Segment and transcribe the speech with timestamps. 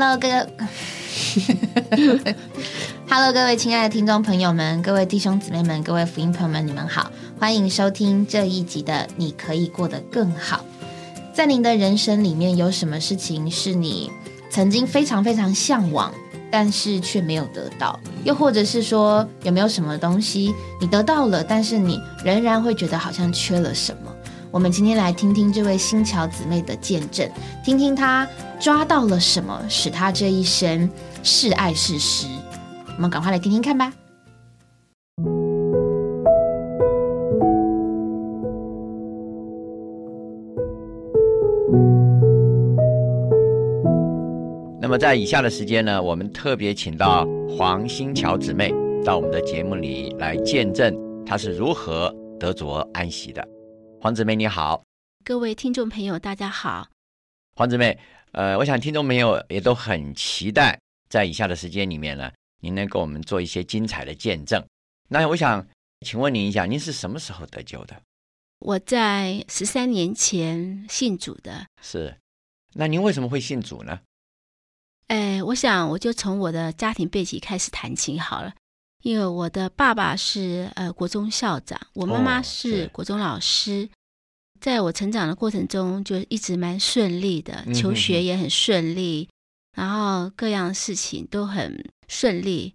[0.00, 0.46] Hello，各位，
[3.10, 10.58] Hello，各位亲爱的听众朋友们，各位弟兄姊妹们，各位福音朋友们，你们好，欢迎收听这一集的《你可以过得更好》。
[11.34, 14.08] 在您的人生里面，有什么事情是你
[14.48, 16.14] 曾经非常非常向往，
[16.48, 17.98] 但是却没有得到？
[18.22, 24.07] 又或者是说，有没有什么东西你得到了，但是你仍然会觉得好像缺了什么？
[24.50, 27.30] 我们今天来听听这位新桥姊妹的见证，
[27.62, 28.26] 听听她
[28.58, 30.88] 抓到了什么，使她这一生
[31.22, 32.26] 是爱是实。
[32.96, 33.92] 我们赶快来听听看吧。
[44.80, 48.72] 那么在以下的时间呢，我们特别请到黄新桥姊妹
[49.04, 50.96] 到我们的节目里来见证
[51.26, 53.46] 她是如何得着安息的。
[54.00, 54.84] 黄姊妹你好，
[55.24, 56.88] 各位听众朋友大家好。
[57.56, 57.98] 黄姊妹，
[58.30, 64.64] 呃，我想听众朋友也都很期待，在以下的时间里面呢，您能给我们做一些精彩的见证。
[65.08, 65.66] 那我想
[66.06, 68.00] 请问您一下，您是什么时候得救的？
[68.60, 71.66] 我在十三年前信主的。
[71.82, 72.16] 是，
[72.74, 73.98] 那您为什么会信主呢？
[75.08, 78.54] 哎，我想我就从我的家庭背景开始谈起好了。
[79.02, 83.88] 因为我的爸爸是呃国中校长，我妈妈是国中老师，
[84.60, 89.28] 在我成长的过程中就一直蛮顺利的，求学也很顺利，
[89.76, 92.74] 然后各样事情都很顺利，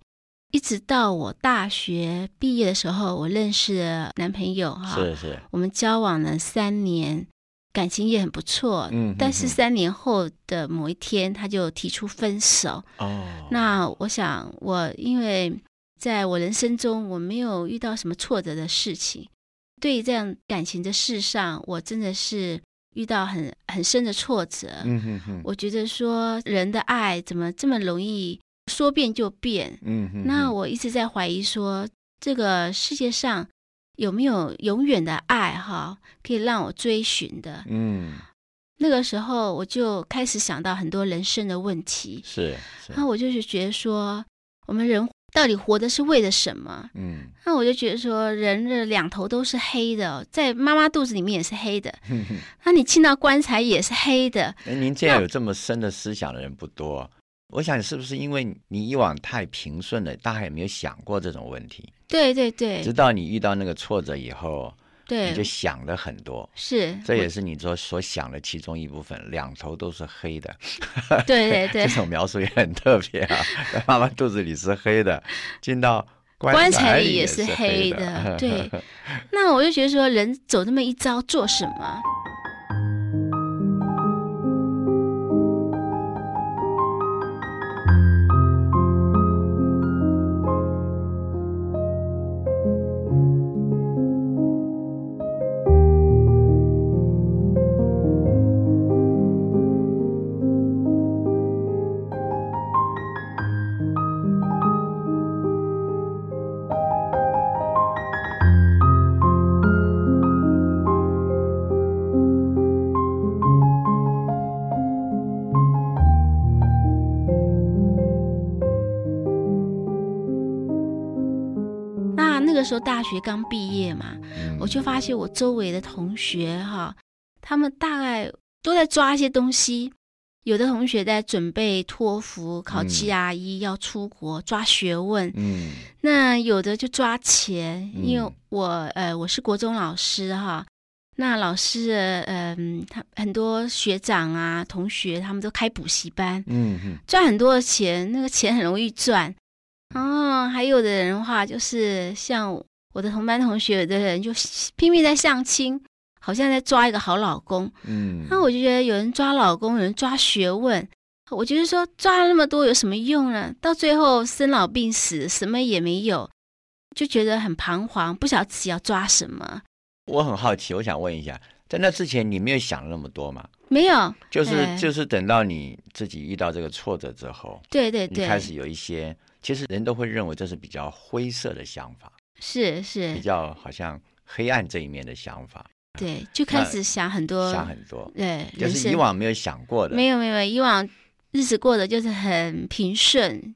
[0.51, 7.27] 一直到我大学毕业的时候，我认识男朋友哈，是是，我们交往了三年，
[7.73, 15.53] 感情也很不错，嗯，但是三年后的某一天，他就提出分手，哦，那我想我因为。
[16.03, 19.25] 在我人生中，我没有遇到什么挫折的事情。
[19.79, 22.61] 对于这样感情的事上，我真的是
[22.93, 24.67] 遇到很很深的挫折。
[24.83, 28.37] 嗯哼哼，我觉得说人的爱怎么这么容易
[28.69, 29.79] 说变就变？
[29.81, 31.87] 嗯哼，那我一直在怀疑说，
[32.19, 33.47] 这个世界上
[33.95, 37.63] 有没有永远的爱哈，可以让我追寻的？
[37.69, 38.11] 嗯，
[38.79, 42.21] 那个时候我就开始想到很多人生的问题。
[42.25, 42.57] 是，
[42.93, 44.25] 那我就是觉得说，
[44.67, 45.07] 我们人。
[45.33, 46.89] 到底活的是为了什么？
[46.93, 51.93] 嗯，那我就觉得说，人的两头都是黑的，在妈妈肚子里面也是黑的，
[52.63, 54.55] 那你进到棺材也是黑的。
[54.65, 57.09] 哎，您这样有这么深的思想的人不多。
[57.47, 61.87] 我想是不是因为你以往太平顺了，大家也没有想过这种问题？
[62.07, 62.81] 对对对。
[62.81, 64.73] 直到你遇到那个挫折以后。
[65.07, 69.19] 对，你就想了很多，是，这也是你说所想的其中一部分。
[69.29, 70.55] 两头都是黑的，
[71.25, 73.37] 对对对， 这种描述也很特别啊。
[73.87, 75.21] 妈妈肚子里是黑的，
[75.61, 76.05] 进到
[76.37, 78.37] 棺材里也是黑的。
[78.37, 78.69] 对，
[79.31, 82.01] 那我就觉得说，人走这么一遭做什么？
[122.63, 124.17] 说大学刚毕业嘛，
[124.59, 126.95] 我就发现我周围的同学哈，
[127.41, 128.31] 他们大概
[128.61, 129.91] 都在抓一些东西。
[130.43, 135.31] 有的同学在准备托福考 GRE，要出国抓学问。
[135.37, 135.71] 嗯，
[136.01, 140.65] 那有的就抓钱，因为我呃我是国中老师哈，
[141.15, 149.33] 那老师嗯他很多学长啊同学他们都开补习班，嗯赚很多的钱，那个钱很容易赚。
[149.93, 152.53] 哦，还有的人的话，就是像
[152.93, 154.31] 我的同班同学，有的人就
[154.75, 155.81] 拼命在相亲，
[156.21, 157.71] 好像在抓一个好老公。
[157.83, 160.87] 嗯，那我就觉得有人抓老公，有人抓学问。
[161.31, 163.51] 我觉得说抓了那么多有什么用呢？
[163.59, 166.29] 到最后生老病死，什么也没有，
[166.95, 169.61] 就觉得很彷徨，不晓得自己要抓什么。
[170.11, 173.47] 我很好奇，我想问一下，在那之前你没有想那么多吗？
[173.69, 179.15] 没有，就是就是等到你自己遇到这个挫折之后，对对对，开始有一些。
[179.43, 185.63] 其实人都会认为这是比较灰色的想法，是是，比较好像黑暗这一面的想法。
[185.99, 189.95] 对，就开始想很多，想很多，对，就是以往没有想过的。
[189.95, 190.89] 没有没有，以往
[191.31, 193.53] 日子过得就是很平顺，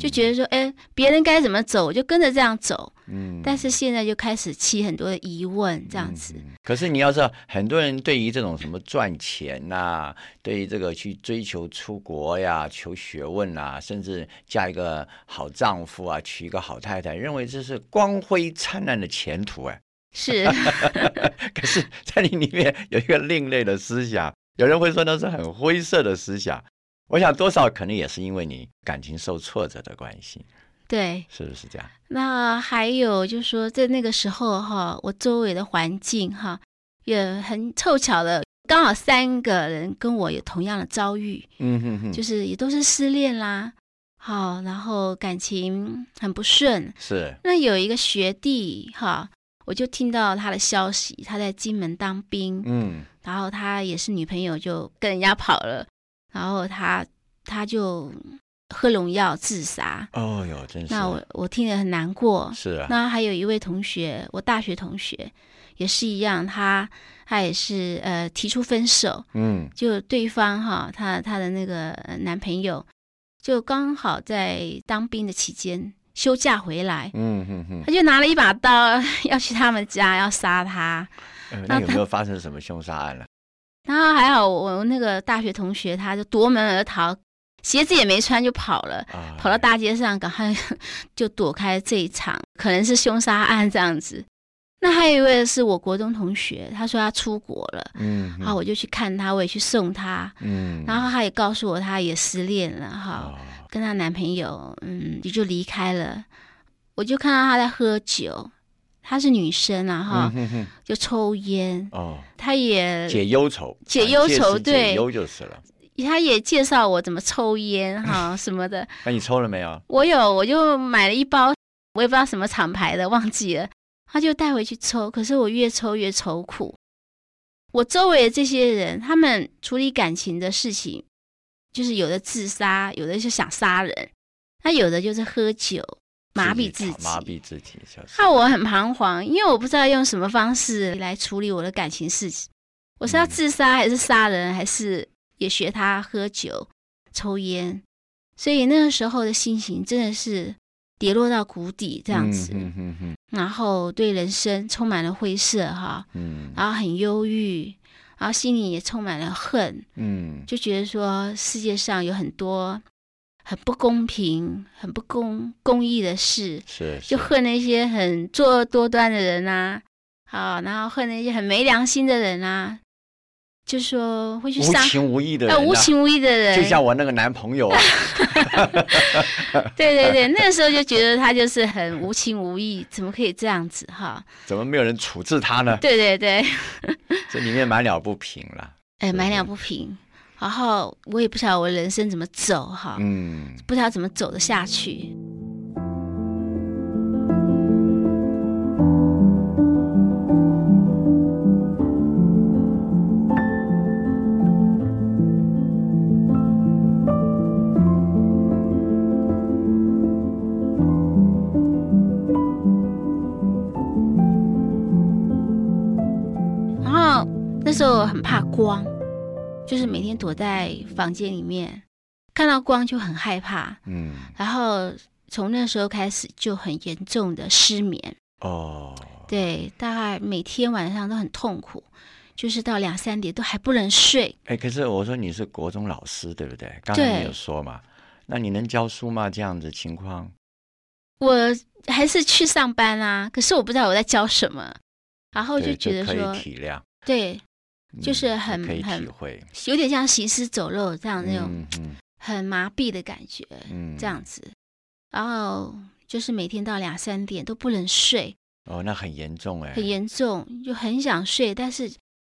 [0.00, 2.92] 就觉得说，哎，别人该怎么走，我就跟着这样走。
[3.06, 6.34] 嗯，但是现在就开始起很多的疑问，这样子。
[6.36, 19.80] 嗯可是你要知道，很多人对于这种什么赚钱呐、对于这个去追求出国呀、求学问啊，甚至嫁一个好丈夫啊、娶一个好太太，认为这是光辉灿烂的前途哎。
[20.12, 20.44] 是，
[21.54, 26.62] 可是，在你里面有一个另类的思想，有人会说那是很灰色的思想。
[27.10, 30.46] 我想多少可能也是因为你感情受挫折的关系，
[30.86, 31.24] 对。
[31.28, 31.90] 是不是这样？
[32.08, 36.60] 那还有就是说，在那个时候哈，我周围的环境哈，
[37.04, 43.72] 也很凑巧的，刚好三个人跟我有同样的遭遇，嗯哼哼，就是也都是失恋啦，
[44.16, 46.92] 好，然后感情很不顺。
[46.96, 49.28] 是那有一个学弟哈，
[49.64, 55.86] 我就听到他的消息，他在金门当兵，嗯然后他也是女朋友就跟人家跑了，
[56.30, 57.04] 然后他
[57.44, 58.12] 他就
[58.74, 60.08] 喝农药自杀。
[60.12, 62.50] 哦哟，真是那我我听得很难过。
[62.54, 65.30] 是啊，那还有一位同学，我大学同学
[65.76, 66.88] 也是一样，他
[67.26, 72.84] 他也是呃提出分手，嗯就对方哈，他他的那个呃男朋友
[73.42, 78.70] 就刚好在当兵的期间休假回来，嗯哼哼，他就拿了一把刀
[79.24, 81.08] 要去他们家要杀他。
[81.50, 83.24] 呃那那有没有发生什么凶杀案了？
[83.90, 87.16] 然后还好我那个大学同学他就夺门而逃，
[87.62, 89.04] 鞋子也没穿就跑了。
[89.12, 90.54] 啊，跑到大街上，赶快
[91.16, 94.24] 就躲开这一场，可能是凶杀案这样子。
[94.80, 103.38] 那还有一位是我国中同学，他说他出国了，嗯，然后我就去看他，我也去送他，嗯，然后他也告诉我他也失恋了哈，哦
[103.68, 106.24] 跟她男朋友嗯也就离开了。
[106.96, 108.50] 我就看到他在喝酒，
[109.02, 115.62] 她是女生啊哈，嗯哼哼就抽烟，哦，她也解忧愁，解忧愁对解对忧就是了。
[115.96, 118.86] 她也介绍我怎么抽烟哈 什么的。
[119.04, 119.82] 那你抽了没有？
[119.88, 121.52] 我有，我就买了一包，
[121.94, 123.68] 我也不知道什么厂牌的，忘记了。
[124.12, 126.74] 他就带回去抽，可是我越抽越愁苦。
[127.72, 131.04] 我周围的这些人，他们处理感情的事情，
[131.72, 134.10] 就是有的自杀，有的就想杀人，
[134.64, 135.80] 那有的就是喝酒
[136.34, 137.02] 麻痹自己。
[137.02, 138.08] 麻痹自己就是。
[138.08, 142.48] 害我很彷徨，因为我不知道用什么方式来处理我的感情事情。
[142.98, 146.68] 我是要自杀，还是杀人，还是也学他喝酒、
[147.12, 147.82] 抽烟？
[148.36, 150.54] 所以那个时候的心情真的是
[150.98, 157.74] 跌落到谷底这样子，嗯哼哼然后对人生充满了灰色哈，嗯然后很忧郁，
[158.16, 162.80] 然后心里也充满了恨，嗯就觉得说世界上有很多
[163.42, 169.80] 很不公平、很不公公义的事，是就恨那些很作恶多端的人啊，
[170.30, 172.78] 好，然后恨那些很没良心的人啊，
[173.66, 177.80] 就说会去伤无伤情无义的人无情无义的人，就像我那个男朋友啊，
[179.76, 184.22] 对对对，那个时候就觉得他就是很无情无义，怎么可以这样子哈？
[184.46, 185.76] 怎么没有人处置他呢？
[185.80, 186.44] 对对对，
[187.30, 188.74] 这里面满了不平了。
[188.98, 189.96] 哎，是满了不平，
[190.40, 195.14] 然后我也不晓得我人生怎么走哈，嗯不知道怎么走得下去。
[216.82, 217.28] 然后
[217.62, 218.82] 那时候很怕光，
[219.70, 221.82] 就是每天躲在房间里面，
[222.34, 223.76] 看到光就很害怕。
[223.86, 224.92] 嗯然后
[225.28, 228.94] 从那时候开始就很严重的失眠，哦，
[229.28, 231.84] 对，大概每天晚上都很痛苦，
[232.34, 234.34] 就是到两三点都还不能睡。
[234.46, 236.68] 哎，可是我说你是国中老师对不对？
[236.84, 237.80] 刚才你有说嘛，
[238.26, 239.30] 那你能教书吗？
[239.30, 240.28] 这样子情况，
[241.20, 241.32] 我
[241.86, 244.74] 还是去上班啊，可是我不知道我在教什么，
[245.30, 247.40] 然后就觉得说以，体谅，对，嗯
[248.00, 249.08] 就是很很
[249.66, 251.66] 有点像行尸走肉这样那种
[252.18, 254.42] 很麻痹的感觉，嗯，这样子。
[255.10, 255.74] 然后
[256.06, 261.90] 就是每天到两三点都不能睡，哦，那很严重哎，很严重，就很想睡，但是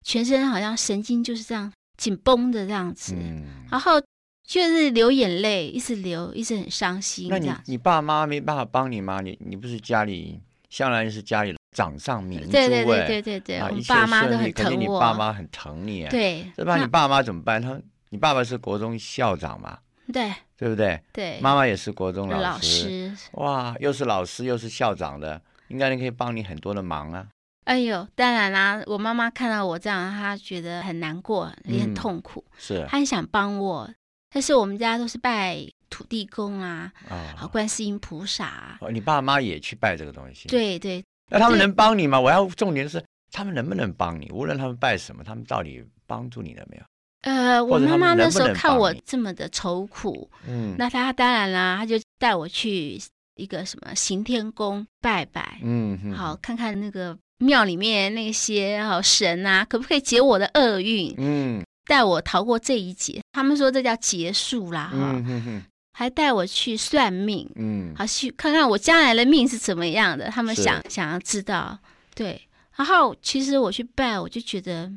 [0.05, 3.43] 全身好像神经就是这样紧绷的这样子，嗯。
[3.71, 4.01] 然后
[4.47, 7.53] 就是流眼泪，一直流，一直很伤心那你。
[7.67, 9.21] 你爸妈没办法帮你吗？
[9.21, 14.79] 你你不是家里向来是家里掌上明珠对对对哎对对对，啊，我爸妈都很疼我。
[14.79, 17.61] 你爸妈很疼你啊。，对，那这把你爸妈怎么办？
[17.61, 19.79] 他你爸爸是国中校长嘛，
[20.13, 21.01] 对对不对？
[21.13, 27.29] 对妈妈也是国中老师，师，哇，又是老师又是校长的，应该可以帮你很多的忙啊。
[27.65, 33.89] 哎呦，当然啦，我妈妈看到我这样，她觉得很难过，也很嗯痛苦，是，她很想帮我，
[34.33, 42.21] 但是我们家都是拜土地公啊，好啊，观世音菩萨啊，哦你爸妈也去拜这个东西，，对对，那他们能帮你吗？
[42.21, 44.29] 我要重点是他们能不能帮你？
[44.33, 46.83] 无论他们拜什么，他们到底帮助你了没有？
[47.23, 52.99] 呃，我妈妈那时候看我你这么的愁苦，嗯那她当然啦，她就带我去
[53.37, 63.21] 一个什么行天宫拜拜，嗯嗯，好看看那个庙里面那些好神啊，可不可以解我的厄运，嗯带我逃过这一劫？
[63.33, 65.63] 他们说这叫结束啦，嗯
[66.01, 71.79] 还带我去算命，嗯，好去看看我将来的命是怎么样的，他们想想要知道，
[72.15, 72.41] 对。
[72.75, 74.91] 然后其实我去拜，我就觉得，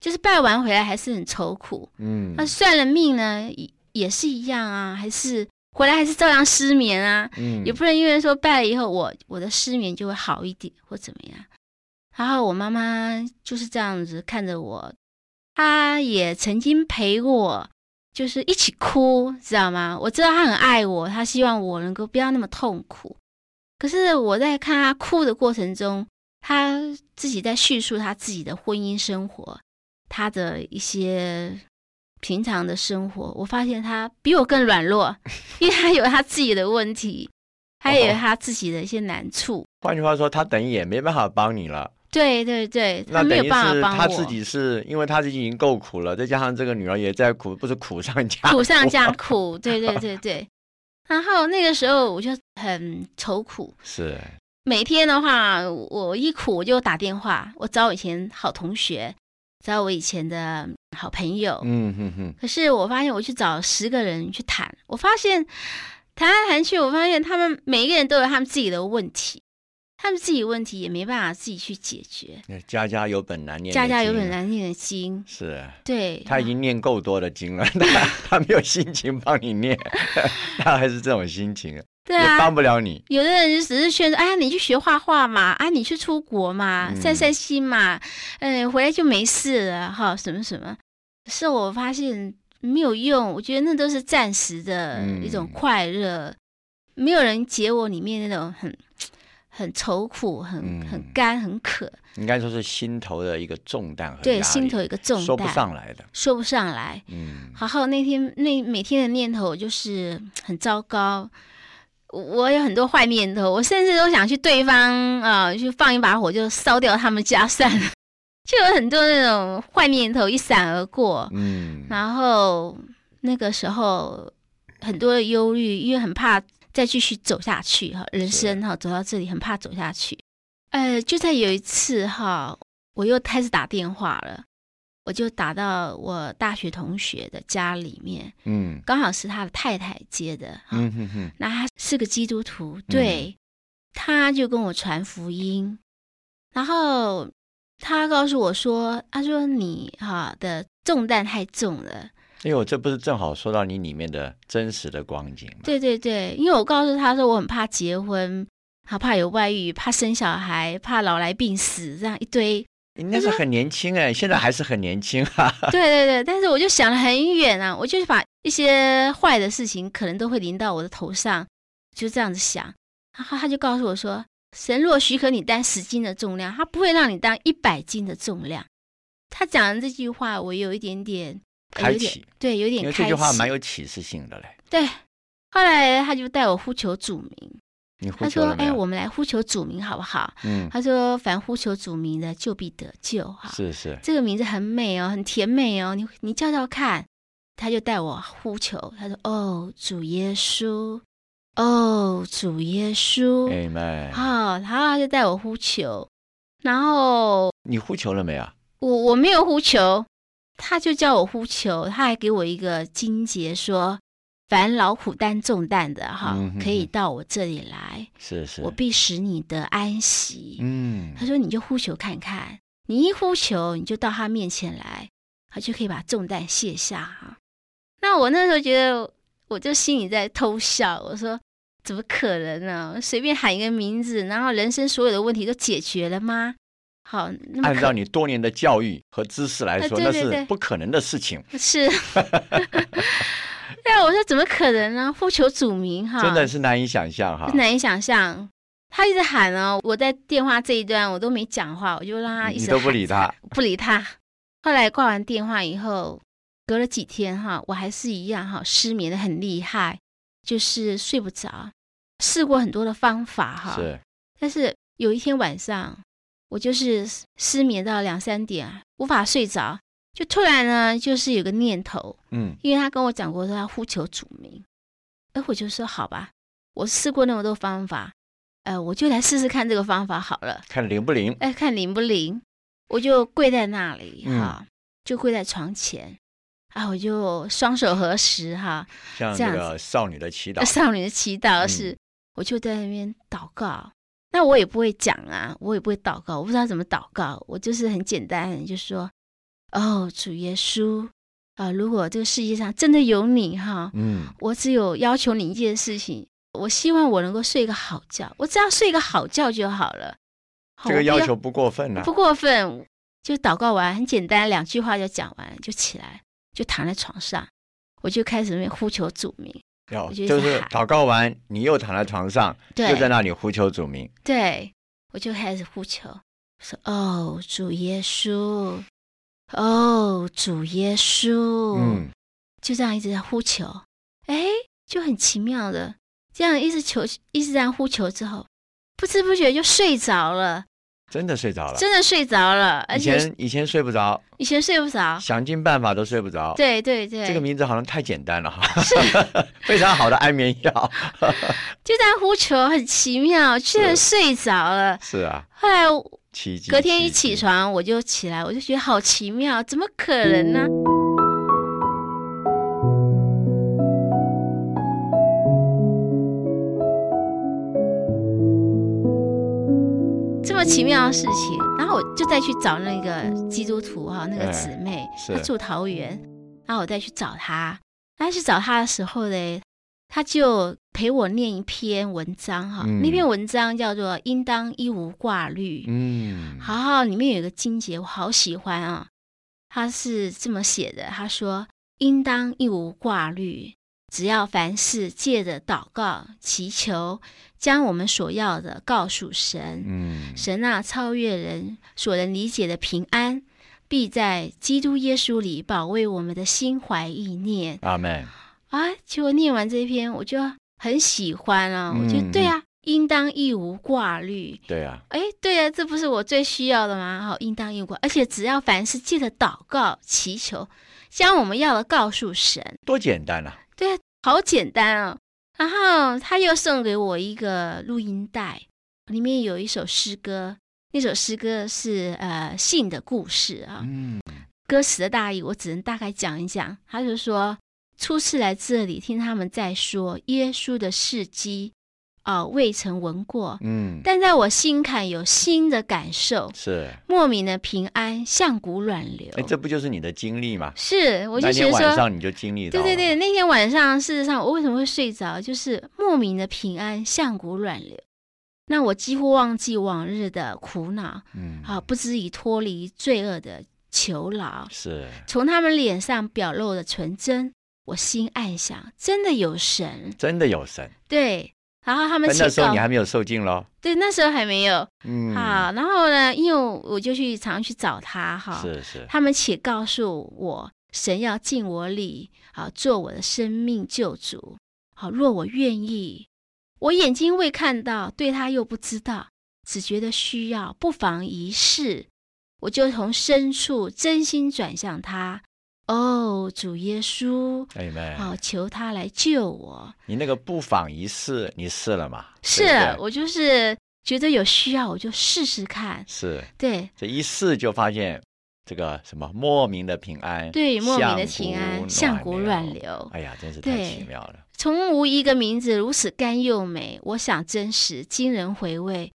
[0.00, 1.88] 就是拜完回来还是很愁苦。
[1.96, 2.34] 嗯。
[2.36, 7.64] 那算了命呢，也也是一样啊，还是回来还是照样失眠啊，嗯。
[7.64, 11.42] 也不能因为说拜了以后我我的失眠就会好一点或怎么样。
[12.18, 13.12] 然后我妈妈
[13.42, 14.92] 就是这样子看着我，
[15.54, 17.66] 她也曾经陪我，
[18.12, 19.98] 就是一起哭，知道吗？
[20.00, 23.16] 我知道他很爱我，他希望我能够不要那么痛苦。
[23.78, 26.06] 可是我在看他哭的过程中，
[26.40, 26.80] 他
[27.16, 29.58] 自己在叙述他自己的婚姻生活，
[30.08, 31.58] 他的一些
[32.20, 35.16] 平常的生活，我发现他比我更软弱，
[35.60, 37.30] 因为他有他自己的问题，
[37.78, 39.64] 他也有他自己的一些难处。
[39.80, 41.92] 换句话说，他等于也没办法帮你了。
[42.10, 43.98] 对对对，那她没有等于是办法帮我。
[43.98, 50.46] 他自己是因为他自己已经够苦了，再加上这个女儿也在苦，不是苦上加苦上加苦，对对对对。
[51.08, 54.16] 然后那个时候我就很愁苦， 是
[54.64, 59.14] 每天的话，我一苦我就打电话，我找我以前好同学，
[59.64, 61.60] 找我以前的好朋友。
[61.64, 65.44] 嗯哼哼，可是我发现我去找十个人去谈，我发现
[66.14, 69.42] 谈来谈去，我发现他们每一个人都有他们自己的问题，
[70.02, 72.40] 他们自己的问题也没办法自己去解决。
[72.66, 74.30] 家家有本难念，家家有本。
[74.30, 75.62] 难念的经，是。
[75.84, 79.76] 对，他已经念够多的经了，他 他没有心情帮你念，
[80.58, 83.04] 他还是这种心情，也对啊，帮不了你。
[83.08, 86.96] 有的人就只是劝说，哎呀，你去学画画嘛，啊，你去出国嘛，嗯。
[87.00, 88.00] 散散心嘛，
[88.38, 90.76] 嗯，回来就没事了哈，什么什么。
[91.26, 95.22] 可是我发现没有用，我觉得那都是暂时的嗯。
[95.22, 96.34] 一种快乐，
[96.94, 98.74] 没有人解我里面那种很
[99.60, 106.04] 很愁苦、很嗯很干、很渴，应该说是心头的一个重担对，心头一个重担，说不上来的。
[106.14, 107.02] 说不上来。
[107.08, 111.28] 嗯，然后那天那每天的念头就是很糟糕，
[112.08, 117.90] 我我有很多坏念头，我甚至都想去对方啊、呃去放一把火，就烧掉他们家算了，
[118.48, 121.28] 就有很多那种坏念头一闪而过。
[121.34, 122.78] 嗯，然后
[123.20, 124.32] 那个时候
[124.80, 126.40] 很多的忧虑，因为很怕
[126.72, 130.18] 再继续走下去哈，人生哈走到这里很怕走下去。
[130.70, 132.56] 呃，就在有一次哈，
[132.94, 134.44] 我又开始打电话了，
[135.04, 140.76] 我就打到我大学同学的家里面，嗯刚好是他的太太接的哈。
[140.78, 143.36] 嗯哼哼，那他是个基督徒，对，
[143.92, 145.78] 他就跟我传福音，
[146.52, 147.28] 然后
[147.78, 152.10] 他告诉我说，他说你哈的重担太重了。
[152.42, 155.60] 哎呦，这不是正好说到你里面的真实的光景吗？
[155.62, 158.46] 对对对，因为我告诉他说我很怕结婚，
[158.88, 162.64] 好怕有外遇，怕生小孩，怕老来病死，这样一堆。
[162.94, 165.70] 你那时候很年轻哎，现在还是很年轻哈、啊。
[165.70, 171.46] 对对对，但是我就想了很远啊，我就把一些坏的事情可能都会临到我的头上，
[171.94, 172.64] 就这样子想。
[173.18, 174.24] 然后他就告诉我说，
[174.56, 178.64] 神若许可你担十斤的重量，他不会让你担一百斤的重量。
[179.28, 184.56] 他讲的这句话，我有一点点开启，对，有点开启这句话蛮有启示性的嘞。
[184.68, 184.86] 对。
[185.52, 188.70] 后来他就带我呼求主名，他说：“哎？
[188.70, 197.04] 我们来呼求主名好不好？”嗯，他说：“凡呼求主名的，就必得救。”哈，是是，这个名字很美哦，很甜美哦，你你叫叫看。
[197.56, 200.98] 他就带我呼求，他说：“哦，主耶稣，
[201.56, 203.52] 哦，主耶稣。
[203.52, 206.08] 哎妹，好，然后他就带我呼求，
[206.62, 208.48] 然后你呼求了没有？
[208.78, 210.06] 我我没有呼求，
[210.60, 213.98] 他就叫我呼求，他还给我一个金节说：
[214.48, 220.58] 凡劳苦担重担的哈，嗯哼哼可以到我这里来，是是，我必使你得安息。
[220.60, 225.08] 嗯他说：“你就呼求看看，你一呼求，你就到他面前来，
[225.48, 227.38] 他就可以把重担卸下哈。”
[228.02, 229.12] 那我那时候觉得，
[229.48, 231.40] 我就心里在偷笑，我说
[231.82, 232.98] ：“怎么可能呢？
[233.00, 236.54] 随便喊一个名字，然后人生所有的问题都解决了吗？”
[237.10, 237.28] 好，
[237.64, 241.88] 按照你多年的教育和知识来呃说，那是对对对不可能的事情， 是，
[243.82, 245.12] 对啊，我说怎么可能呢？
[245.18, 247.50] 呼求主名哈，真的是难以想象哈。
[247.54, 248.48] 难以想象。
[248.92, 254.06] 他一直喊哦，我在电话这一端我都没讲话，我就让他一直你都不理他，不理他。
[254.62, 256.20] 后来挂完电话以后，
[256.66, 259.98] 隔了几天哈，我还是一样哈，失眠的很厉害，
[260.46, 261.70] 就是睡不着，
[262.22, 263.98] 试过很多的方法哈，是，
[264.38, 265.96] 但是有一天晚上，
[266.50, 269.78] 我就是失眠到两三点，无法睡着，
[270.12, 274.62] 就突然呢，就是有个念头，嗯因为他跟我讲过说他呼求主名，
[275.32, 276.30] 哎，我就说好吧，
[276.74, 278.12] 我试过那么多方法，
[278.64, 281.34] 呃，我就来试试看这个方法好了，看灵不灵？
[281.38, 282.42] 哎，看灵不灵，
[282.88, 284.66] 我就跪在那里嗯哈，
[285.04, 286.18] 就跪在床前，
[286.74, 288.84] 啊，我就双手合十哈，
[289.16, 291.96] 像这个少女的祈祷，少女的祈祷嗯是，
[292.34, 293.92] 我就在那边祷告。
[294.32, 297.42] 那我也不会讲啊，我也不会祷告，我不知道怎么祷告。
[297.48, 299.10] 我就是很简单，就说
[299.72, 301.08] ：“哦，主耶稣
[301.56, 310.16] 啊、如果这个世界上真的有你哈，嗯，我只有要求你一件事情，我希望我能够睡个好觉，我只要睡个好觉就好了。
[310.76, 312.02] 好这个要要求不过分啊。
[312.02, 312.86] 不过分，
[313.22, 316.22] 就祷告完，很简单，两句话就讲完，就起来，
[316.54, 317.46] 就躺在床上，
[318.00, 319.52] 我就开始那边呼求主名。
[319.90, 324.10] 要我觉得就是祷告完，你又躺在床上，对又在那里呼求主名。
[324.24, 324.72] 对，
[325.12, 326.08] 我就开始呼求，
[326.58, 328.82] 说：“哦，主耶稣，
[329.52, 332.08] 哦，主耶稣。”嗯，
[332.62, 333.82] 就这样一直在呼求，
[334.26, 334.46] 哎，
[334.86, 335.96] 就很奇妙的，
[336.32, 338.46] 这样一直求，一直这样呼求之后，
[338.96, 340.64] 不知不觉就睡着了，
[341.10, 341.76] 真的睡着了。
[341.76, 348.62] 真的睡着了，而以且前以前睡不着，以前睡不着，想尽办法都睡不着。，对对对，这个名字好像太简单了哈，
[349.66, 350.90] 非常好的安眠药。
[351.84, 354.96] 就在呼求，很奇妙，居然睡着了。
[355.02, 356.02] 是啊，后来我
[356.32, 356.70] 奇迹。
[356.70, 360.66] 隔天一奇迹，起床，我就起来，我就觉得好奇妙，怎么可能呢？
[370.70, 376.10] 奇妙的事情，然后我就再去找那个基督徒哈，那个哎姊妹，是她住桃园，
[376.64, 377.76] 然后我再去找她。
[378.16, 379.60] 但去找她的时候呢，
[380.08, 385.84] 她就陪我念一篇文章哈，嗯那篇文章叫做“应当一无挂虑”。
[385.90, 389.08] 嗯，好好，里面有一个经节，我好喜欢啊。
[389.68, 391.66] 他是这么写的，他说
[391.98, 393.74] ：“应当一无挂虑，
[394.12, 397.20] 只要凡事借着祷告、祈求，
[397.60, 399.84] 将我们所要的告诉神。
[399.86, 403.42] 嗯，神那超越人所能理解的平安，
[403.86, 407.78] 必在基督耶稣里保卫我们的心怀意念。
[407.82, 408.26] 阿门。
[408.70, 410.38] 啊，结果念完这篇，我就
[410.78, 414.58] 很喜欢啊，我觉嗯得对啊，应当一无挂虑。
[414.66, 417.26] 对啊，哎，对啊，这不是我最需要的吗？
[417.26, 420.68] 好，应当应过，而且只要凡事记得祷告、祈求，
[421.10, 423.58] 将我们要的告诉神，多简单啊！
[423.76, 425.18] 对啊，好简单哦。
[425.60, 428.62] 然后他又送给我一个录音带，
[429.12, 430.56] 里面有一首诗歌，
[430.94, 433.82] 那首诗歌是呃信的故事啊。
[433.84, 434.22] 嗯，
[434.66, 436.78] 歌词的大意我只能大概讲一讲。
[436.86, 437.58] 他就说，
[437.98, 441.74] 初次来这里听他们在说耶稣的事迹，
[442.30, 446.88] 啊、未曾闻过，嗯，但在我心坎有新的感受，是。
[447.08, 449.28] 莫名的平安像股暖流。
[449.36, 450.72] 哎，这不就是你的经历吗？
[450.76, 452.70] 是，我就觉得说，晚上你就经历。
[452.70, 457.98] 对对对，那天晚上，事实上我为什么会睡着，就是莫名的平安像股暖流。
[458.66, 464.68] 那我几乎忘记往日的苦恼，嗯，啊，不知已脱离罪恶的囚牢。
[464.70, 467.52] 是，从他们脸上表露的纯真，
[467.86, 470.14] 我心暗想，真的有神。
[470.16, 470.88] 真的有神。
[471.08, 471.52] 对，
[471.90, 473.66] 然后他们那时候你还没有受尽咯。
[473.80, 474.86] 对，那时候还没有。
[475.02, 484.56] 嗯，好，然后呢，因为我就去常去找他哈，是是，他们且告诉我，神要尽我力，啊，做我的生命救主。
[484.94, 486.28] 好，若我愿意，
[486.78, 489.26] 我眼睛未看到，对他又不知道，
[489.66, 492.06] 只觉得需要，不妨一试。
[492.60, 495.42] 我就从深处真心转向他。
[495.90, 497.66] 哦，主耶稣，
[498.16, 499.92] 好，求他来救我。
[500.06, 502.26] 你那个不妨一试，你试了吗？
[502.42, 502.64] 是
[502.96, 506.04] 我就是觉得有需要，我就试试看。
[506.06, 508.22] 是，对，这一试就发现
[508.64, 513.10] 这个什么莫名的平安，对，莫名的平安，股像股暖暖流。
[513.12, 514.36] 哎呀，真是太奇妙了。
[514.56, 519.10] 从无一个名字如此甘又美，我想真实惊人回味，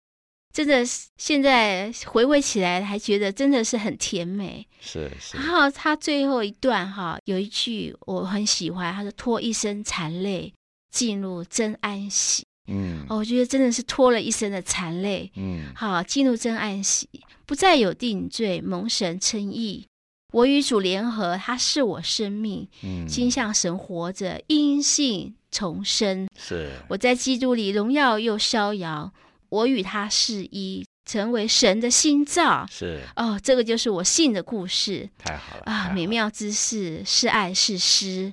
[0.55, 4.64] 真的是现在回味起来还觉得真的是很甜美。
[4.81, 10.55] 是是然，后他最后一段哈有一句我很喜欢，他说脱一身残泪，
[10.93, 12.45] 进入真安息。
[12.69, 17.09] 嗯哦，我觉得真的是脱了一身的残泪，嗯，好进入真安息，
[17.45, 19.87] 不再有定罪，蒙神称义。
[20.33, 26.29] 我与主联合，他是我生命，嗯，心向神活着，因信重生。
[26.38, 29.12] 是我在基督里荣耀又逍遥，
[29.55, 32.67] 我与他是一，成为神的心造。
[32.69, 35.88] 是哦，这个就是我信的故事太好了啊！
[35.88, 38.33] 了美妙之事，是爱是诗。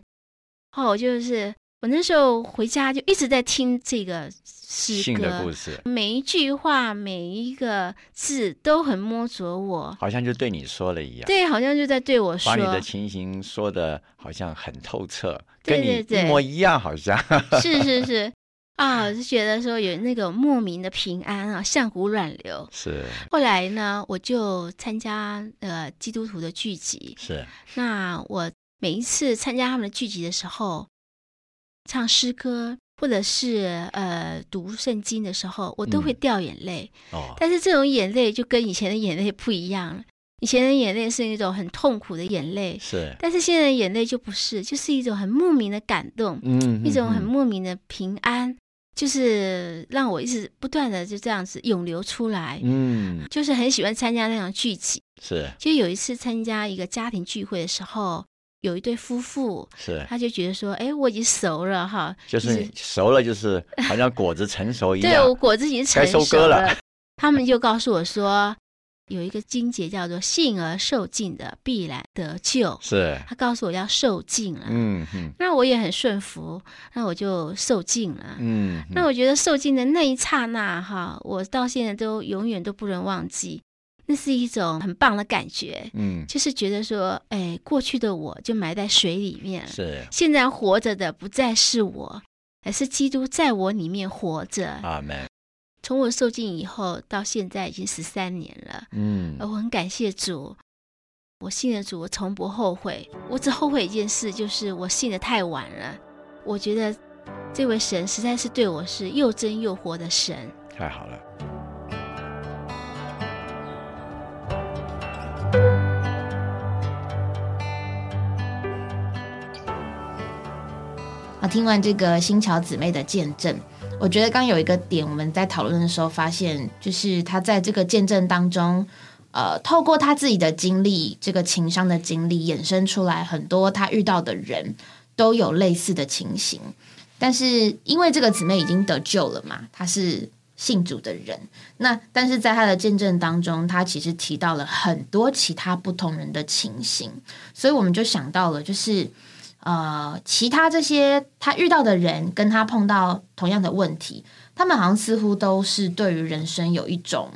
[0.76, 9.96] 哦，就是我那时候回家就一直在听这个诗性的故歌，事，每一句话、每一个字都很摸着我。
[10.00, 17.16] 好像就对你说了一样，对，好像就在对我说把，你的情形说的好像很透彻，对跟你一模一样，好像。
[17.62, 18.32] 是是是，
[18.78, 22.68] 啊，我就觉得说有那种莫名的平安啊，像股软流。
[22.72, 23.06] 是。
[23.30, 30.88] 后来呢，我就参加呃基督徒的聚集，是，那我每一次参加他们的聚集的时候，
[31.88, 36.16] 唱诗歌或者是呃读圣经的时候，我都会嗯。
[36.20, 36.92] 掉眼泪。
[37.12, 40.04] 哦，但是这种眼泪就跟以前的眼泪不一样了，
[40.42, 48.58] 以前的眼泪是一种很痛苦的眼泪，是，但是现在的眼泪就不是，就是一种很莫名的感动，嗯一种很嗯莫名的平安，
[48.96, 52.60] 就是让我一直不断的就这样子涌流出来。
[52.64, 55.48] 嗯，就是很喜欢参加那种聚集，是。
[55.60, 58.26] 就有一次参加一个家庭聚会的时候，
[58.62, 65.14] 有一对夫妇，是，他就觉得说，哎，我已经熟了哈，就是熟了，就是好像果子成熟一样。
[65.14, 66.76] 对我，果子已经成熟割了。
[67.22, 68.56] 他们就告诉我说，
[69.12, 74.66] 有一个经节叫做“信而受尽的必然得救”，是，他告诉我要受尽了。
[74.70, 75.32] 嗯嗯。
[75.38, 76.62] 那我也很顺服，
[76.94, 78.38] 那我就受尽了。
[78.40, 83.62] 嗯，那我觉得受尽的那一刹那，哈，我到现在都永远都不能忘记，
[84.06, 86.26] 那是一种很棒的感觉，嗯。
[86.28, 92.22] 就是觉得说，哎，过去的我就埋在水里面，是，现在活着的不再是我，
[92.66, 94.80] 而是基督在我里面活着。
[94.84, 95.28] 阿门，
[95.84, 100.56] 从我受尽以后到现在已经十三年了，嗯而我很感谢主。
[101.40, 103.10] 我信了主，我从不后悔。
[103.28, 105.98] 我只后悔一件事，就是我信的太晚了。
[106.46, 106.96] 我觉得
[107.52, 110.52] 这位神实在是对我是又真又活的神。
[110.70, 111.18] 太好了，
[121.42, 123.60] 啊，听完这个新桥姊妹的见证，
[124.02, 128.84] 我觉得刚有一个点，我们在讨论的时候发现，就是他在这个见证当中，
[129.30, 134.76] 呃，透过他自己的经历，这个情商的经历，衍生出来很多他遇到的人
[135.16, 136.60] 都有类似的情形。
[137.20, 141.40] 但是因为这个姊妹已经得救了嘛，她是信主的人，
[141.78, 147.12] 那但是在她的见证当中，她其实提到了很多其他不同人的情形，
[147.54, 149.08] 所以我们就想到了，就是。
[149.64, 154.24] 呃，其他这些他遇到的人跟他碰到同样的问题，
[154.56, 157.32] 他们好像似乎都是对于人生有一种，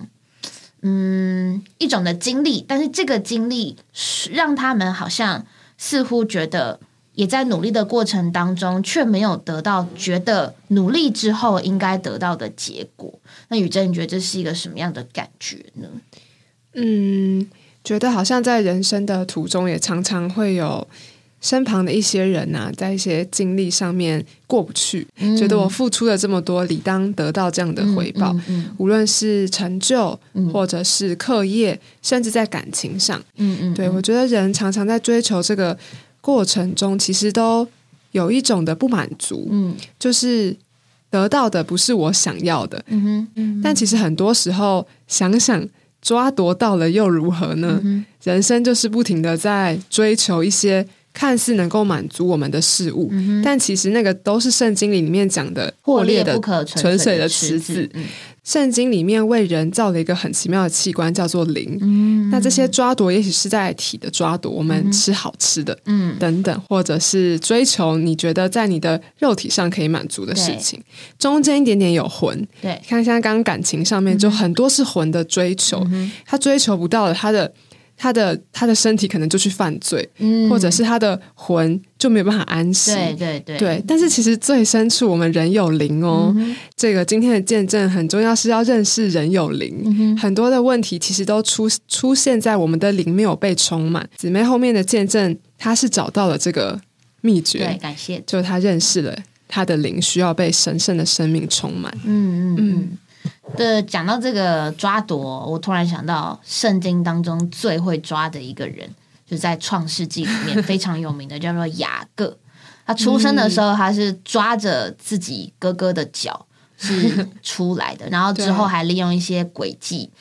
[0.81, 5.45] 嗯，一种的经历，但是这个经历是让他们好像
[5.77, 6.79] 似乎觉得
[7.13, 13.13] 也在努力的过程当中，却没有得到觉得努力之后应该得到的结果。
[13.49, 15.87] 那雨珍，你觉得这是一个什么样的感觉呢？
[16.73, 17.47] 嗯，
[17.83, 20.87] 觉得好像在人生的途中，也常常会有
[21.45, 25.05] 身旁的一些人呐、在一些经历上面过不去，
[25.37, 28.33] 觉得我付出了这么多，理当得到这样的回报。
[28.33, 35.77] 嗯嗯无论是成就，嗯或者是课业，甚至在感情上，嗯嗯，对我觉得人常常在追求这个
[36.19, 37.67] 过程中，其实都
[38.11, 39.75] 有一种的不满足，嗯。
[39.99, 40.55] 就是
[41.11, 42.83] 得到的不是我想要的。
[42.87, 45.63] 嗯哼嗯但其实很多时候想想
[46.01, 47.79] 抓夺到了又如何呢？
[47.83, 50.83] 嗯人生就是不停的在追求一些
[51.15, 57.89] 看似能够满足我们的事物，嗯但其实那个都是圣经里面讲的破裂的可纯水的池池子。
[57.93, 58.03] 嗯。
[58.43, 61.79] 圣经里面为人造了一个很奇妙的器官，叫做灵。
[61.81, 62.29] 嗯。
[62.29, 66.15] 那这些抓夺，也许是在体的抓夺，我们吃好吃的，嗯。
[66.19, 70.79] 等等，或者是追求你觉得在你的肉体上可以满足的事情，
[71.17, 72.47] 中间一点点有魂。
[72.61, 77.51] 对，看像刚刚感情上面，就很多是魂的追求，嗯他追求不到的，他的
[77.97, 82.93] 他的他的身体可能就去犯罪，嗯或者是他的魂就没有办法安息。
[82.93, 86.33] 对对对对，但是其实最深处，我们人有灵哦。
[86.35, 89.81] 嗯这个今天的见证很重要，是要认识人有灵。
[89.85, 94.07] 嗯很多的问题其实都出出现在我们的灵没有被充满。
[94.17, 96.79] 姊妹后面的见证，她是找到了这个
[97.21, 98.23] 秘诀对，诀，感谢。
[98.27, 99.15] 就是她认识了
[99.47, 101.91] 她的灵需要被神圣的生命充满。
[102.03, 102.97] 嗯嗯嗯。
[103.57, 108.89] 的讲到这个抓夺，我突然想到圣经当中最会抓的一个人，
[109.25, 112.37] 就是在创世纪里面非常有名的，叫做雅各。
[112.85, 116.45] 他出生的时候，他是抓着自己哥哥的脚
[116.77, 120.11] 是出来的，然后之后还利用一些诡计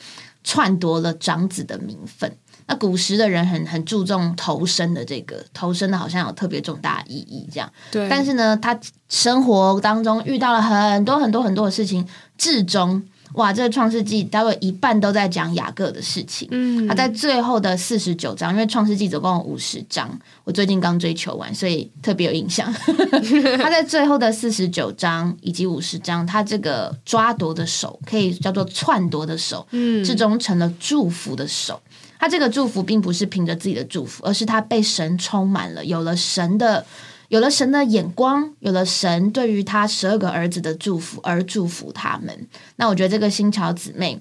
[0.43, 2.35] 篡夺了长子的名分。
[2.67, 7.71] 那古时的人很很注重投生的这个投生的，好像有特别重大的意义，这样。
[7.91, 13.03] 对，但是呢，他生活当中遇到了很多很多很多的事情，至终
[13.35, 16.47] 哇，这个创世纪大概一半都在讲雅各的事情。
[16.51, 20.09] 嗯，他在最后的四十九章，因为创世纪总共有五十章，
[20.43, 22.73] 我最近刚追求完，所以特别有印象。
[23.61, 31.81] 他在最后的四十九章以及五十章，他这个抓夺的手可以叫做篡夺的手，嗯最终成了祝福的手。
[32.17, 36.85] 他这个祝福并不是凭着自己的祝福，而是他被神充满了，有了神的。
[37.29, 42.47] 有了神的眼光，有了神对于他十二个儿子的祝福而祝福他们。
[42.75, 44.19] 那我觉得这个新桥姊妹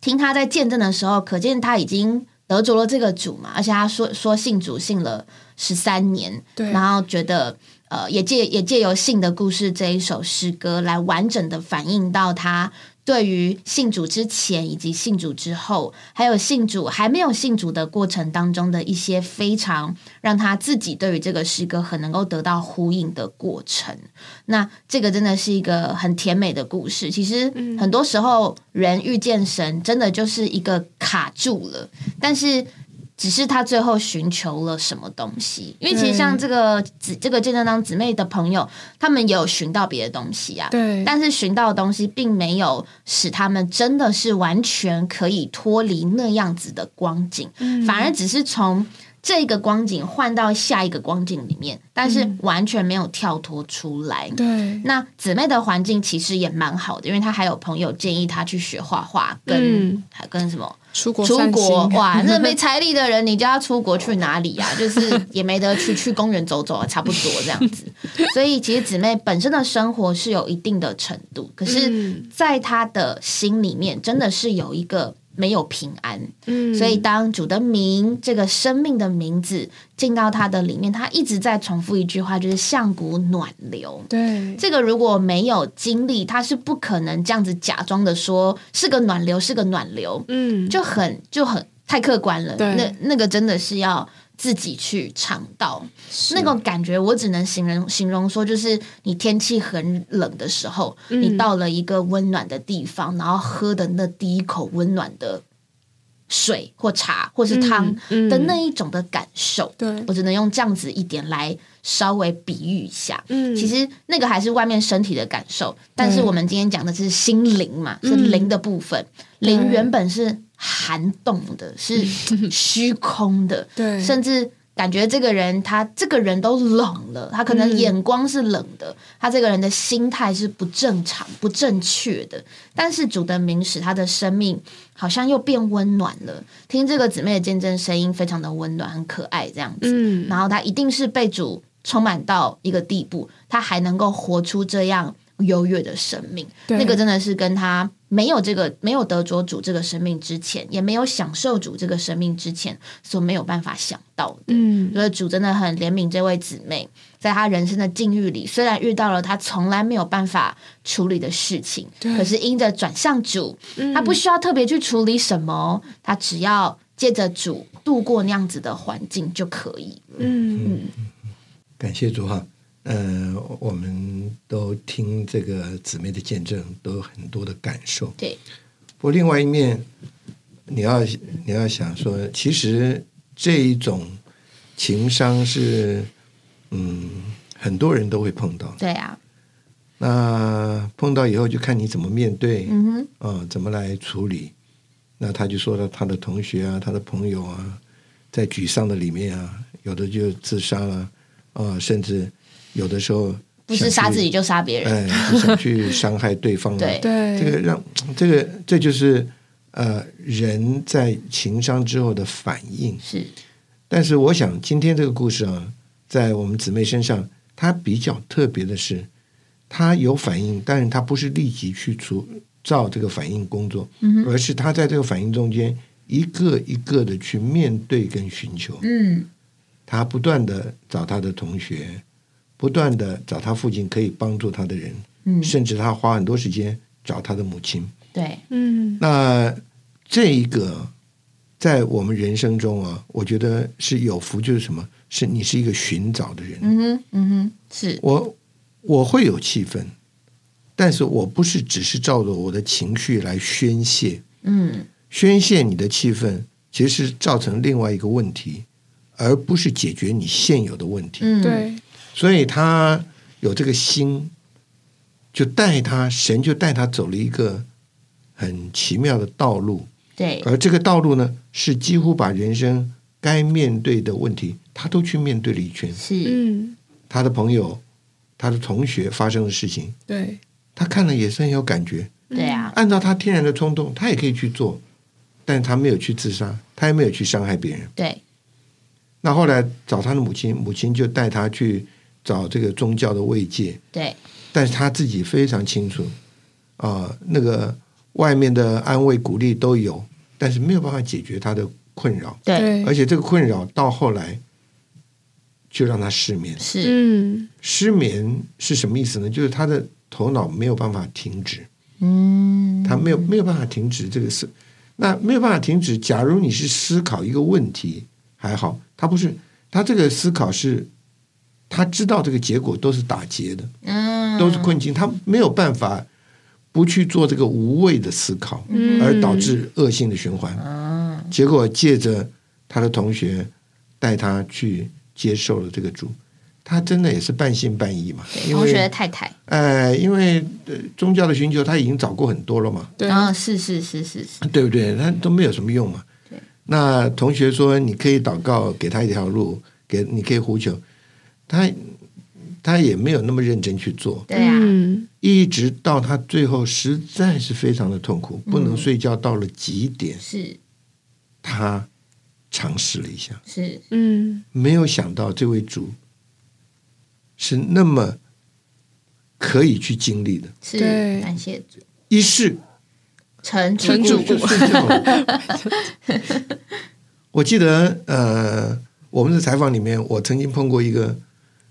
[0.00, 5.26] 听他在见证的时候，可见他已经得着了这个主嘛，而且他说说信主信了
[5.56, 7.56] 十三年，对然后觉得
[7.88, 12.72] 呃也借也借由信的故事这一首诗歌来完整的反映到他。
[13.04, 23.96] 对于信主之前以及信主之后，还有信主还没有信主的过程当中的一些非常让他自己对于这个诗歌很能够得到呼应的过程。
[24.46, 27.10] 那这个真的是一个很甜美的故事。
[27.10, 31.88] 其实很多时候人遇见神，真的就是一个卡住了，
[32.20, 32.66] 但是。
[33.20, 35.76] 只是他最后寻求了什么东西？
[35.78, 38.66] 因为其实像这个姊这个见证当姊妹的朋友，
[38.98, 40.68] 他们也有寻到别的东西啊。
[40.70, 47.50] 对，但是寻到的东西并没有使他们真的是完全可以脱离那样子的光景，
[47.86, 48.86] 反而只是从
[49.22, 54.30] 这个光景换到下一个光景里面，但是完全没有跳脱出来。
[54.30, 54.46] 对，
[54.84, 59.58] 那姊妹的环境其实也蛮好的，因为她还有朋友建议她去学画画，跟、
[59.90, 64.66] 嗯还跟什么出国出国哇， 那没财力的人，你就要出国去哪里啊？
[64.78, 67.84] 就是也没得去，去公园走走啊，差不多这样子。
[68.32, 76.20] 所以其实姊妹本身的生活是有一定的程度，可是嗯在她的心里面，真的是有一个没有平安。
[76.46, 84.02] 嗯所以当主的名这个生命的名字进到他的里面，他一直在重复一句话，就是像股暖流。
[84.08, 92.56] 对，这个如果没有经历，他是不可能这样子假装的说是个暖流，是个暖流，嗯，就很就很太客观了。
[92.56, 94.08] 对那那个真的是要
[94.40, 95.84] 自己去尝到。
[96.30, 101.20] 那种感觉，我只能形容形容说，就是你天气很冷的时候，嗯。
[101.20, 105.42] 你到了一个温暖的地方，然后喝的那第一口温暖的
[106.26, 107.94] 水或茶或是汤
[108.30, 109.74] 的那一种的感受。
[109.76, 113.22] 对，我只能用这样子一点来稍微比喻一下。
[113.28, 113.54] 嗯。
[113.54, 119.04] 其实那个还是外面身体的感受，但是我们今天讲的是心灵嘛，是灵的部分。
[119.40, 122.04] 灵原本是寒冻的，是
[122.50, 132.44] 虚空的， 对，甚至感觉这个人他这个人都冷了，他可能嗯眼光是冷的，他这个人的心态是不正常、不正确的。
[132.74, 134.60] 但是主的名使他的生命
[134.92, 136.44] 好像又变温暖了。
[136.68, 139.80] 听这个姊妹的见证，声音非常的温暖、很可爱，这样子。
[139.84, 146.46] 嗯，然后他一定是被主充满到一个地步，他还能够活出这样优越的生命。
[146.68, 154.42] 那个真的是跟他没有这个没有得着主这个生命之前，也没有享受主这个生命之前所没有办法想到的。
[154.48, 170.02] 嗯，所以主真的很怜悯这位姊妹，在她人生的境遇里，虽然遇到了她从来没有办法处理的事情，可是因着转向主，嗯她不需要特别去处理什么，她只要借着主度过那样子的环境就可以。
[170.18, 170.80] 嗯
[171.78, 172.44] 感谢主哈。
[172.84, 178.12] 呃，我们都听这个姊妹的见证，都有很多的感受。
[178.16, 178.38] 对，
[178.98, 179.84] 不过另外一面，
[180.64, 181.04] 你要
[181.44, 183.04] 你要想说，其实
[183.36, 184.06] 这一种
[184.76, 186.02] 情商是，
[186.70, 187.10] 嗯，
[187.58, 188.74] 很多人都会碰到。
[188.78, 189.18] 对啊，
[189.98, 194.52] 那碰到以后，就看你怎么面对，嗯哼，啊、怎么来处理。
[195.18, 197.78] 那他就说了，他的同学啊，他的朋友啊，
[198.32, 201.10] 在沮丧的里面啊，有的就自杀了，
[201.52, 202.32] 啊、甚至
[202.72, 203.34] 有的时候
[203.66, 205.08] 不是杀自己就杀别人。
[205.08, 206.78] 哎，不想去伤害对方啊。
[206.78, 207.84] 对对，这个让
[208.16, 209.26] 这个这就是
[209.72, 212.98] 呃人在情伤之后的反应。
[213.00, 213.26] 是，
[213.88, 215.72] 但是我想今天这个故事啊，
[216.08, 219.04] 在我们姊妹身上，它比较特别的是，
[219.68, 222.26] 它有反应，但是它不是立即去除
[222.62, 228.78] 照这个反应工作，嗯而是他在这个反应中间一个一个的去面对跟寻求。
[228.82, 229.24] 嗯，
[229.86, 232.02] 他不断的找他的同学，
[232.60, 234.94] 不断的找他父亲可以帮助他的人，
[235.24, 237.88] 嗯甚至他花很多时间找他的母亲。
[238.12, 239.54] 对，嗯那
[240.06, 240.86] 这一个
[241.58, 244.86] 在我们人生中啊，我觉得是有福，就是什么？
[245.08, 246.58] 是你是一个寻找的人。
[246.60, 248.36] 嗯哼，嗯哼，是，我
[248.82, 249.86] 我会有气愤，
[250.76, 258.64] 但是我不是只是照着我的情绪来宣泄，嗯宣泄你的气愤，其实是造成另外一个问题，
[259.16, 261.20] 而不是解决你现有的问题。
[261.22, 261.74] 嗯，，对，
[262.14, 263.04] 所以他
[263.40, 264.30] 有这个心，
[265.32, 267.64] 就带他，神就带他走了一个
[268.34, 275.92] 很奇妙的道路，对，而这个道路呢，是几乎把人生该面对的问题，他都去面对了一圈。
[275.94, 276.76] 是，嗯，
[277.08, 277.80] 他的朋友、
[278.36, 280.38] 他的同学发生的事情，对，
[280.74, 282.10] 他看了也是很有感觉。
[282.28, 284.80] 对啊，按照他天然的冲动，他也可以去做，
[285.44, 287.88] 但是他没有去自杀，他也没有去伤害别人。
[287.94, 288.22] 对，
[289.22, 291.86] 那后来找他的母亲，母亲就带他去
[292.24, 294.14] 找这个宗教的慰藉，对，
[294.52, 296.04] 但是他自己非常清楚，
[296.76, 297.74] 啊、那个
[298.14, 300.04] 外面的安慰鼓励都有，
[300.36, 304.38] 但是没有办法解决他的困扰，对，对，而且这个困扰到后来
[305.70, 306.58] 就让他失眠。
[306.58, 309.30] 是，嗯，失眠是什么意思呢？
[309.30, 311.66] 就是他的头脑没有办法停止，
[312.00, 314.48] 嗯，他没有没有办法停止这个思，
[314.96, 315.96] 那没有办法停止。
[315.96, 318.06] 假如你是思考一个问题
[318.36, 319.34] 还好，他不是，
[319.70, 320.88] 他这个思考是，
[321.70, 326.04] 他知道这个结果都是打结的，嗯，都是困境，他没有办法
[326.72, 329.00] 不去做这个无谓的思考，嗯。
[329.00, 330.54] 而导致恶性的循环。
[330.62, 332.28] 嗯，结果借着
[332.68, 333.46] 他的同学
[334.00, 336.10] 带他去接受了这个主，
[336.64, 344.96] 他真的也是半信半疑嘛，同学的太太，呃，因为呃宗教的寻求他已经找过很多了嘛，对，啊，是是是是是，对不对？
[344.96, 346.02] 他都没有什么用嘛。
[346.28, 346.38] 对。
[346.64, 350.78] 那同学说你可以祷告，给他一条路，给你可以呼求，
[351.50, 351.68] 他
[352.62, 360.56] 他也没有那么认真去做，对啊，嗯，一直到他最后实在是非常的痛苦，不能睡觉到了极点，是。
[361.42, 361.88] 他
[362.52, 363.42] 尝试了一下。
[363.44, 365.90] 是，嗯，没有想到这位主
[367.36, 368.18] 是那么
[369.36, 371.20] 可以去经历的，是，对。
[371.20, 372.56] 感谢主，一试
[373.42, 375.40] 成成主主顾就睡觉了。
[377.32, 381.18] 我记得呃，我们的采访里面，我曾经碰过一个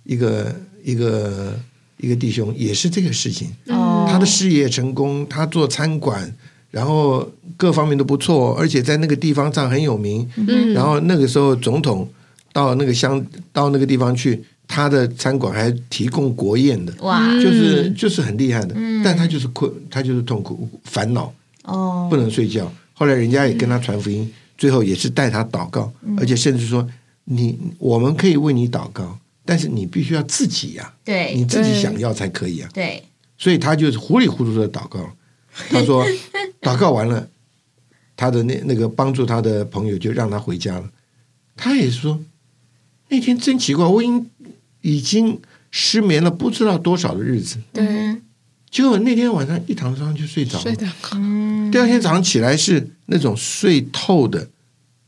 [0.10, 1.54] 一个一个
[1.98, 3.48] 一个弟兄，也是这个事情。
[3.68, 6.34] 哦，他的事业成功，他做餐馆，
[6.72, 10.28] 然后各方面都不错，而且在那个地方上很有名。
[10.36, 12.10] 嗯然后那个时候总统
[12.52, 18.74] 到那个乡到那个地方去，他的餐馆还提供国宴的，哇，嗯就是就是很厉害的。
[18.76, 21.32] 嗯但他就是困，他就是痛苦、烦恼，
[21.66, 22.72] 哦，不能睡觉。
[22.94, 26.86] 后来人家也跟他传福音，最后也是带他祷告，嗯而且甚至说
[27.26, 29.18] 你我们可以为你祷告，
[29.50, 32.70] 但是你必须要自己呀、你对自己想要才可以啊。
[32.72, 33.04] 对，
[33.36, 35.12] 所以他就是糊里糊涂的祷告。
[35.72, 36.06] 他说，
[36.62, 37.28] 祷告完了，
[38.16, 40.88] 他的那那个帮助他的朋友就让他回家了。
[41.58, 42.20] 他也说，
[43.08, 44.30] 那天真奇怪，我已经
[44.82, 47.58] 已经失眠了不知道多少的日子，
[48.70, 50.62] 结果那天晚上一躺上就睡着了。
[50.62, 50.78] 睡
[51.16, 54.48] 嗯第二天早上起来是那种睡透的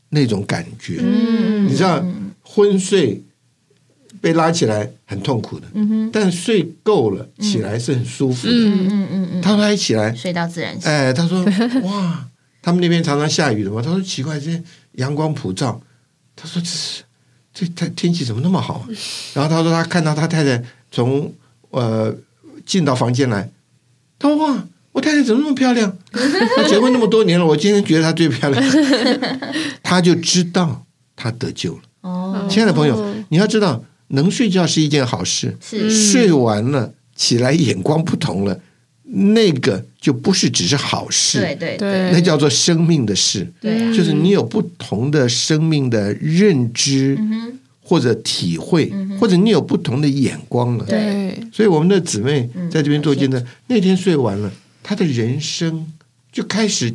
[0.08, 2.04] 那种感觉，嗯，你知道，
[2.42, 3.22] 昏睡
[4.22, 8.54] 被拉起来很痛苦的，嗯，但睡够了起来是很舒服的。
[8.54, 11.44] 嗯嗯嗯嗯，他一起来，睡到自然醒，哎，他说
[11.82, 12.24] 哇，
[12.62, 13.82] 他们那边常常下雨的嘛。
[13.82, 15.82] 他说奇怪，这阳光普照。
[16.36, 16.62] 他说
[17.52, 18.88] 这天天气怎么那么好、啊？
[19.34, 21.30] 然后他说他看到他太太从
[21.70, 22.14] 呃
[22.64, 23.50] 进到房间来，
[24.18, 25.94] 他说哇，我太太怎么那么漂亮？
[26.56, 28.62] 她结婚那么多年了，我今天觉得她最漂亮。
[29.82, 31.80] 他就知道他得救了。
[32.02, 35.54] 哦，亲爱的朋友，你要知道，能睡觉是一件好事。
[35.60, 38.58] 睡完了起来眼光不同了，
[39.04, 42.10] 那个就不是只是好事，对对对。
[42.10, 43.46] 那叫做生命的事。
[43.60, 50.84] 对啊，就是你有不同的生命的认知嗯，或者体会，嗯或者你有不同的眼光了。
[50.86, 54.50] 对，所以我们的姊妹嗯在这边做见证，那天睡完了，
[54.82, 55.86] 她的人生
[56.32, 56.92] 就开始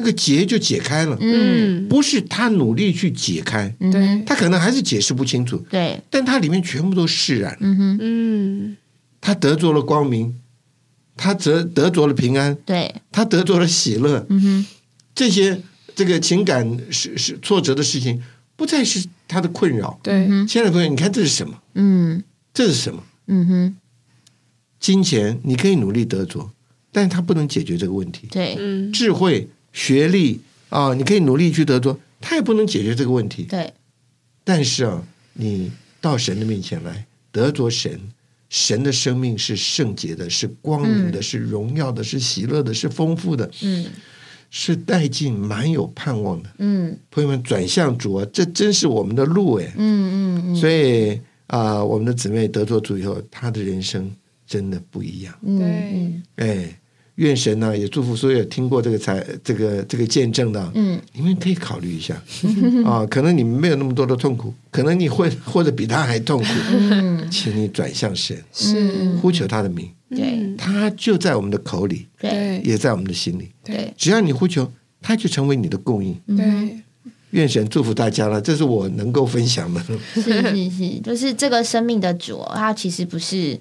[0.00, 1.84] 那个结就解开了，嗯。
[1.84, 7.58] 嗯，不是他努力去解开，嗯他，可能还是解释不清楚，对，但他里面全部都释然了。
[7.60, 8.76] 嗯哼，嗯，
[9.20, 10.40] 他得着了光明，
[11.16, 14.66] 他得得着了平安，对，他得着了喜乐，嗯哼，
[15.14, 15.60] 这些
[15.94, 18.22] 这个情感是是挫折的事情，
[18.56, 20.00] 不再是他的困扰。
[20.48, 21.60] 亲爱的朋友，你看这是什么？
[21.74, 22.24] 嗯。
[22.52, 23.02] 这是什么？
[23.28, 23.76] 嗯哼，
[24.80, 26.50] 金钱你可以努力得着，
[26.90, 28.26] 但是它不能解决这个问题。
[28.28, 28.56] 对。
[28.58, 33.44] 嗯，智慧、学历啊，你可以努力去得着，他也不能解决这个问题。
[33.44, 33.72] 对，
[34.44, 35.02] 但是啊，
[35.34, 37.98] 你到神的面前来，得着神，
[38.48, 43.86] 神的生命是圣洁的，是光明的，是荣耀的，是喜乐的，是丰富的，嗯
[44.52, 46.50] 是带进蛮有盼望的。
[46.58, 49.72] 嗯朋友们，转向主啊，这真是我们的路哎。
[49.76, 54.10] 嗯嗯嗯，所以啊、我们的姊妹得着主以后，她的人生
[54.46, 55.32] 真的不一样。
[55.42, 56.80] 嗯哎，
[57.20, 62.14] 愿神呢、也祝福所有听过这个才这个这个见证的，嗯你们可以考虑一下
[62.84, 63.04] 啊。
[63.10, 69.86] 可能你们没有那么多的痛苦，可能你会或者比他还痛苦， 嗯，请你转向神，是，呼求他的名。
[70.08, 73.50] 对嗯他就在我们的口里，对对也在我们的心里。
[73.62, 74.66] 对，只要你呼求，
[75.02, 76.18] 他就成为你的供应。
[76.26, 76.80] 嗯对，
[77.32, 79.80] 愿神祝福大家了，这是我能够分享的。
[80.14, 83.56] 是是是， 就是这个生命的主哦，它其实不是，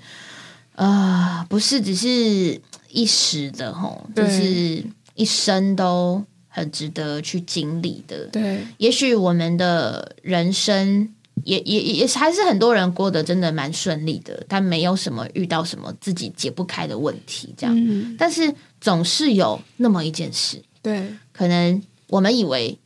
[0.76, 2.60] 呃，不是只是
[2.90, 4.84] 一时的吼，就是
[5.16, 8.26] 一生都很值得去经历的。
[8.28, 11.08] 对，也许我们的人生
[11.44, 17.76] 也也也是还是很多人过得真的蛮顺利的，但没有什么遇到什么自己解不开的问题，这样。
[17.78, 22.78] 嗯，但是总是有那么一件事，对，可能我们以为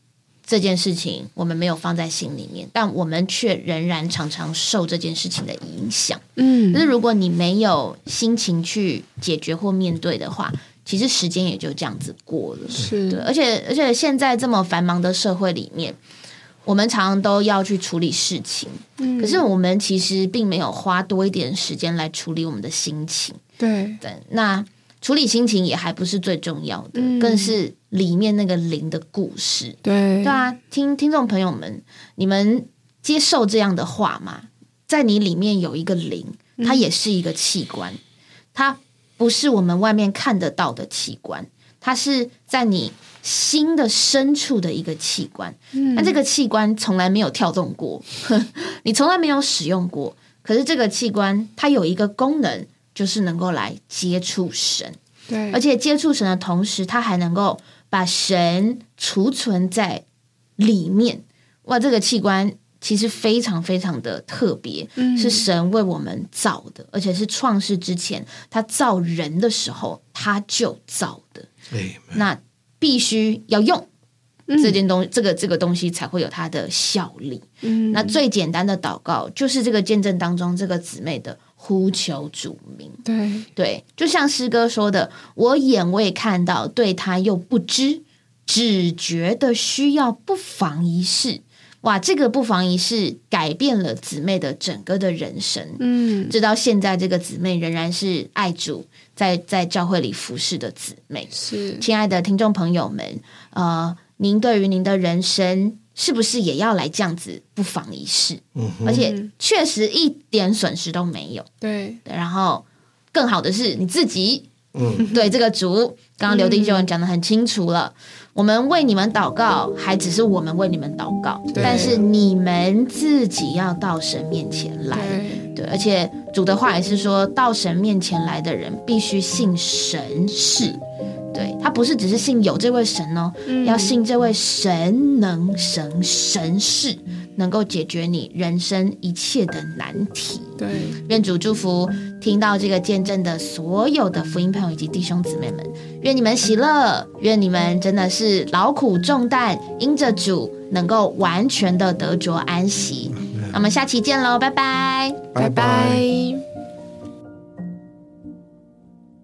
[0.45, 6.19] 这件事情我们没有放在心里面，但我们却仍然常常受这件事情的影响。
[6.35, 10.51] 嗯可是如果你没有心情去解决或面对的话，
[10.85, 12.61] 其实时间也就这样子过了。
[12.67, 15.95] 对，是，而且而且现在这么繁忙的社会里面，
[16.65, 18.67] 我们常常都要去处理事情，
[18.97, 23.33] 嗯可是我们其实并没有花多一点时间来处理我们的心情。
[23.57, 24.63] 对，对，那
[25.04, 29.76] 处理心情也还不是最重要的，嗯更是里面那个灵的故事。
[29.82, 31.84] 对，对啊，听听众朋友们，
[32.16, 32.66] 你们
[33.01, 34.43] 接受这样的话吗？
[34.88, 36.34] 在你里面有一个灵，
[36.64, 37.93] 它也是一个器官，
[38.54, 38.78] 它
[39.18, 41.47] 不是我们外面看得到的器官，
[41.82, 45.54] 它是在你心的深处的一个器官。
[45.74, 48.01] 嗯那这个器官从来没有跳动过，
[48.84, 50.16] 你从来没有使用过。
[50.41, 54.93] 可是这个器官它有一个功能，就是能够来接触神。
[55.27, 60.03] 对，而且接触神的同时，他还能够把神储存在
[60.55, 61.23] 里面。
[61.63, 71.45] 哇，这个器官其实非常非常的特别，嗯是神为我们造的，而且是创世之前他造人的时候他就造的。
[71.71, 72.37] 对，那
[72.77, 73.87] 必须要用
[74.47, 77.41] 嗯这件东这个这个东西才会有它的效力。
[77.61, 82.91] 嗯，那最简单的祷告就是这个见证当中这个姊妹的呼求主名。
[83.05, 88.01] 对，对，就像诗歌说的，我眼未看到，对他又不知，
[88.45, 91.39] 只觉得需要不妨一试。
[91.82, 95.66] 哇，这个不妨一试改变了姊妹的整个的人生。
[95.80, 98.86] 嗯，直到现在，这个姊妹仍然是爱主，
[99.16, 101.26] 在在教会里服侍的姊妹。
[101.32, 108.39] 是，亲爱的听众朋友们，呃，您对于您的人生是不是也要来这样子不妨一试？
[108.55, 111.43] 嗯，而且确实一点损失都没有。
[111.59, 112.65] 对，对，然后
[113.11, 117.93] 更好的是你自己，嗯， 对这个主，刚刚刘弟兄讲的很清楚了。
[118.33, 124.97] 我们为你们祷告，还只是我们为你们祷告，但是你们自己要到神面前来。
[125.55, 130.73] 对，对，而且主的话也是说到神面前来的人必须信神是，
[131.34, 136.95] 对他不是只是信有这位神哦，嗯要信这位神能神神是
[137.36, 140.39] 能够解决你人生一切的难题。
[140.57, 140.69] 对，
[141.09, 141.89] 愿主祝福
[142.21, 145.65] 听到这个见证的所有的福音朋友以及弟兄姊妹们，
[146.01, 153.11] 愿你们喜乐，愿你们真的是劳苦重担，因着主能够完全的得着安息。
[153.51, 155.13] 那我们下期见喽，拜拜。
[155.34, 156.53] 拜拜拜。